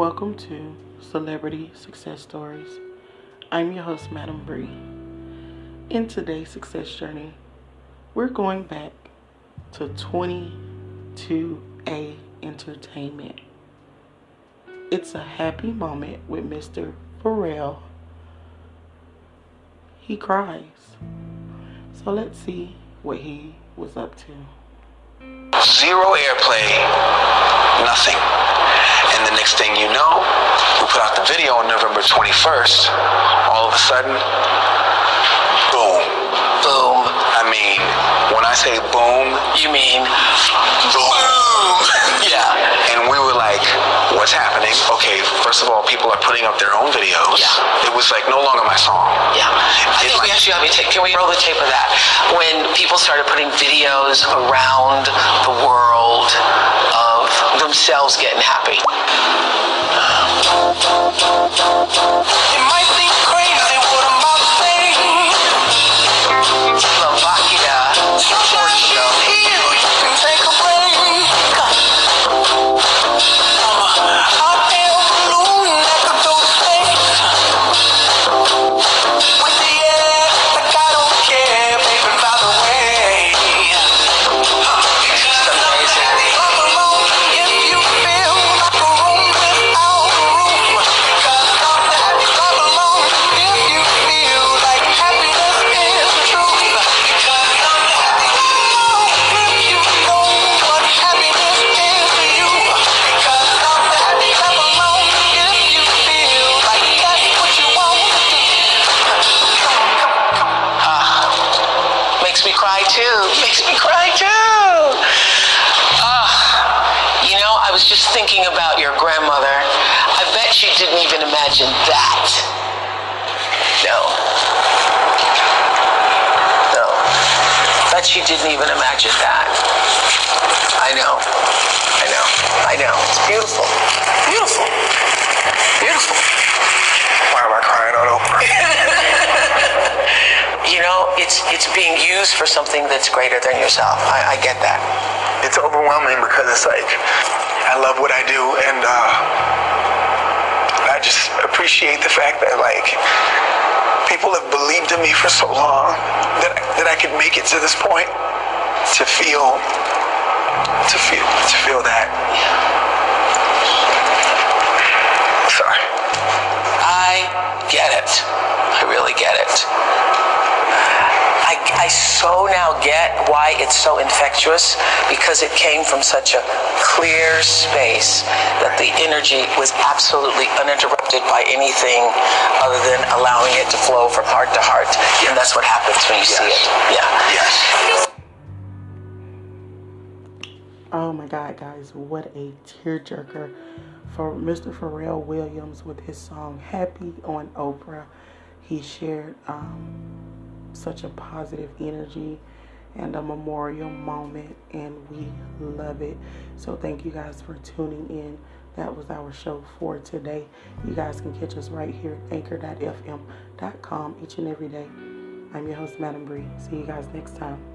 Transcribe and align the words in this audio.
Welcome 0.00 0.32
to 0.36 0.74
Celebrity 0.98 1.70
Success 1.74 2.22
Stories. 2.22 2.80
I'm 3.52 3.70
your 3.70 3.84
host, 3.84 4.10
Madam 4.10 4.42
Bree. 4.46 4.70
In 5.90 6.08
today's 6.08 6.48
success 6.48 6.94
journey, 6.94 7.34
we're 8.14 8.30
going 8.30 8.62
back 8.62 8.92
to 9.72 9.88
22A 9.88 12.16
Entertainment. 12.42 13.42
It's 14.90 15.14
a 15.14 15.22
happy 15.22 15.70
moment 15.70 16.26
with 16.26 16.48
Mr. 16.48 16.94
Pharrell. 17.22 17.80
He 20.00 20.16
cries. 20.16 20.96
So 21.92 22.10
let's 22.10 22.38
see 22.38 22.74
what 23.02 23.18
he 23.18 23.54
was 23.76 23.98
up 23.98 24.16
to. 24.16 24.32
Zero 25.62 26.14
airplay, 26.14 27.84
nothing. 27.84 28.59
And 29.16 29.26
the 29.26 29.34
next 29.34 29.56
thing 29.58 29.74
you 29.76 29.88
know, 29.90 30.22
we 30.80 30.86
put 30.86 31.00
out 31.02 31.16
the 31.16 31.26
video 31.26 31.54
on 31.56 31.66
November 31.66 32.00
21st. 32.00 32.90
All 33.50 33.66
of 33.68 33.74
a 33.74 33.82
sudden, 33.82 34.14
boom. 35.74 36.00
Boom. 36.62 36.98
I 37.40 37.42
mean, 37.48 37.80
when 38.36 38.44
I 38.44 38.52
say 38.52 38.76
boom, 38.92 39.32
you 39.56 39.72
mean 39.72 40.04
boom. 40.92 41.08
yeah. 42.28 42.52
And 42.94 43.08
we 43.08 43.16
were 43.16 43.34
like, 43.34 43.64
what's 44.14 44.32
happening? 44.32 44.76
Okay, 45.00 45.24
first 45.42 45.62
of 45.64 45.70
all, 45.72 45.82
people 45.88 46.12
are 46.12 46.19
putting 46.30 46.46
up 46.46 46.62
their 46.62 46.70
own 46.78 46.94
videos. 46.94 47.42
Yeah. 47.42 47.90
It 47.90 47.90
was 47.90 48.14
like 48.14 48.22
no 48.30 48.38
longer 48.38 48.62
my 48.62 48.78
song. 48.78 49.10
Yeah. 49.34 49.50
I 49.50 50.06
think 50.06 50.22
we 50.22 50.30
actually 50.30 50.54
have 50.54 50.62
to 50.62 50.70
take, 50.70 50.86
can 50.86 51.02
we 51.02 51.10
roll 51.18 51.26
the 51.26 51.34
tape 51.42 51.58
of 51.58 51.66
that? 51.66 51.90
When 52.38 52.70
people 52.78 53.02
started 53.02 53.26
putting 53.26 53.50
videos 53.58 54.22
around 54.30 55.10
the 55.42 55.54
world 55.66 56.30
of 56.94 57.26
themselves 57.58 58.14
getting 58.14 58.38
happy. 58.38 58.78
Cry 112.60 112.84
too. 112.92 113.16
Makes 113.40 113.64
me 113.64 113.72
cry 113.80 114.12
too. 114.12 114.28
Ah, 116.04 116.28
you 117.24 117.40
know, 117.40 117.56
I 117.56 117.72
was 117.72 117.88
just 117.88 118.12
thinking 118.12 118.44
about 118.52 118.76
your 118.76 118.92
grandmother. 119.00 119.48
I 119.48 120.28
bet 120.36 120.52
she 120.52 120.68
didn't 120.76 121.00
even 121.00 121.24
imagine 121.24 121.72
that. 121.88 122.28
No. 123.80 123.96
No. 126.76 126.84
Bet 127.88 128.04
she 128.04 128.20
didn't 128.28 128.52
even 128.52 128.68
imagine 128.68 129.16
that. 129.24 129.48
I 130.84 130.92
know. 130.92 131.16
I 131.16 132.06
know. 132.12 132.26
I 132.68 132.76
know. 132.76 132.92
It's 133.08 133.24
beautiful. 133.24 133.64
Beautiful. 134.28 134.68
Beautiful. 135.80 136.12
Why 137.32 137.40
am 137.40 137.56
I 137.56 137.60
crying 137.64 137.96
on 137.96 138.20
Oprah? 138.20 138.44
You 140.70 140.78
know, 140.78 141.10
it's 141.40 141.64
it's 141.66 141.74
being 141.74 141.96
used 142.00 142.34
for 142.34 142.46
something 142.46 142.84
that's 142.84 143.08
greater 143.08 143.40
than 143.40 143.56
yourself. 143.60 143.96
I, 144.08 144.36
I 144.36 144.42
get 144.42 144.60
that. 144.60 144.80
it's 145.44 145.56
overwhelming 145.56 146.20
because 146.20 146.44
it's 146.52 146.66
like 146.68 146.88
I 147.64 147.78
love 147.80 147.96
what 148.00 148.12
I 148.12 148.20
do 148.28 148.40
and 148.66 148.80
uh, 148.84 149.12
I 150.90 150.98
just 151.00 151.30
appreciate 151.40 152.02
the 152.04 152.12
fact 152.12 152.40
that 152.44 152.58
like 152.60 152.92
people 154.10 154.34
have 154.36 154.44
believed 154.52 154.92
in 154.92 155.00
me 155.00 155.12
for 155.16 155.28
so 155.32 155.48
long 155.48 155.94
that 156.44 156.52
that 156.76 156.86
I 156.88 156.96
could 156.98 157.14
make 157.16 157.38
it 157.40 157.46
to 157.54 157.58
this 157.60 157.76
point 157.78 158.08
to 159.00 159.04
feel 159.08 159.56
to 159.56 160.96
feel 160.98 161.24
to 161.24 161.56
feel 161.64 161.80
that. 161.86 162.08
Sorry. 165.56 165.82
I 166.84 167.24
get 167.70 167.92
it. 167.96 168.10
I 168.76 168.84
really 168.88 169.14
get 169.14 169.36
it. 169.40 170.09
I, 171.90 171.96
I 171.96 172.10
so 172.20 172.46
now 172.46 172.78
get 172.82 173.28
why 173.28 173.54
it's 173.56 173.74
so 173.74 173.98
infectious 173.98 174.76
because 175.08 175.42
it 175.42 175.50
came 175.52 175.84
from 175.84 176.02
such 176.02 176.34
a 176.34 176.42
clear 176.78 177.42
space 177.42 178.22
that 178.60 178.76
the 178.78 178.92
energy 179.00 179.48
was 179.58 179.72
absolutely 179.72 180.46
uninterrupted 180.60 181.22
by 181.32 181.42
anything 181.48 182.04
other 182.60 182.78
than 182.84 183.00
allowing 183.18 183.52
it 183.56 183.68
to 183.70 183.76
flow 183.76 184.08
from 184.08 184.24
heart 184.26 184.52
to 184.54 184.60
heart. 184.60 184.88
And 185.26 185.36
that's 185.36 185.56
what 185.56 185.64
happens 185.64 185.98
when 186.08 186.18
you 186.18 186.24
see 186.24 186.44
it. 186.44 186.60
Yeah. 186.92 187.08
Yes. 187.32 188.06
Oh 190.92 191.12
my 191.12 191.26
God, 191.26 191.56
guys, 191.56 191.94
what 191.94 192.26
a 192.36 192.52
tearjerker 192.66 193.54
for 194.14 194.34
Mr. 194.34 194.74
Pharrell 194.74 195.24
Williams 195.24 195.84
with 195.84 196.00
his 196.00 196.18
song 196.18 196.58
Happy 196.58 197.14
on 197.24 197.48
Oprah. 197.56 198.04
He 198.60 198.82
shared 198.82 199.36
um, 199.48 200.29
such 200.72 201.04
a 201.04 201.08
positive 201.10 201.70
energy 201.80 202.38
and 202.96 203.14
a 203.14 203.22
memorial 203.22 203.90
moment, 203.90 204.56
and 204.72 204.94
we 205.10 205.26
love 205.64 206.02
it. 206.02 206.16
So, 206.56 206.76
thank 206.76 207.04
you 207.04 207.10
guys 207.10 207.40
for 207.40 207.54
tuning 207.56 208.08
in. 208.10 208.38
That 208.76 208.96
was 208.96 209.10
our 209.10 209.32
show 209.32 209.64
for 209.78 209.98
today. 209.98 210.46
You 210.86 210.94
guys 210.94 211.20
can 211.20 211.38
catch 211.38 211.56
us 211.56 211.68
right 211.68 211.94
here 211.94 212.18
at 212.30 212.36
anchor.fm.com 212.36 214.16
each 214.22 214.38
and 214.38 214.48
every 214.48 214.68
day. 214.68 214.86
I'm 215.52 215.66
your 215.66 215.76
host, 215.76 215.98
Madam 215.98 216.24
Bree. 216.24 216.46
See 216.58 216.76
you 216.76 216.86
guys 216.86 217.08
next 217.12 217.36
time. 217.36 217.69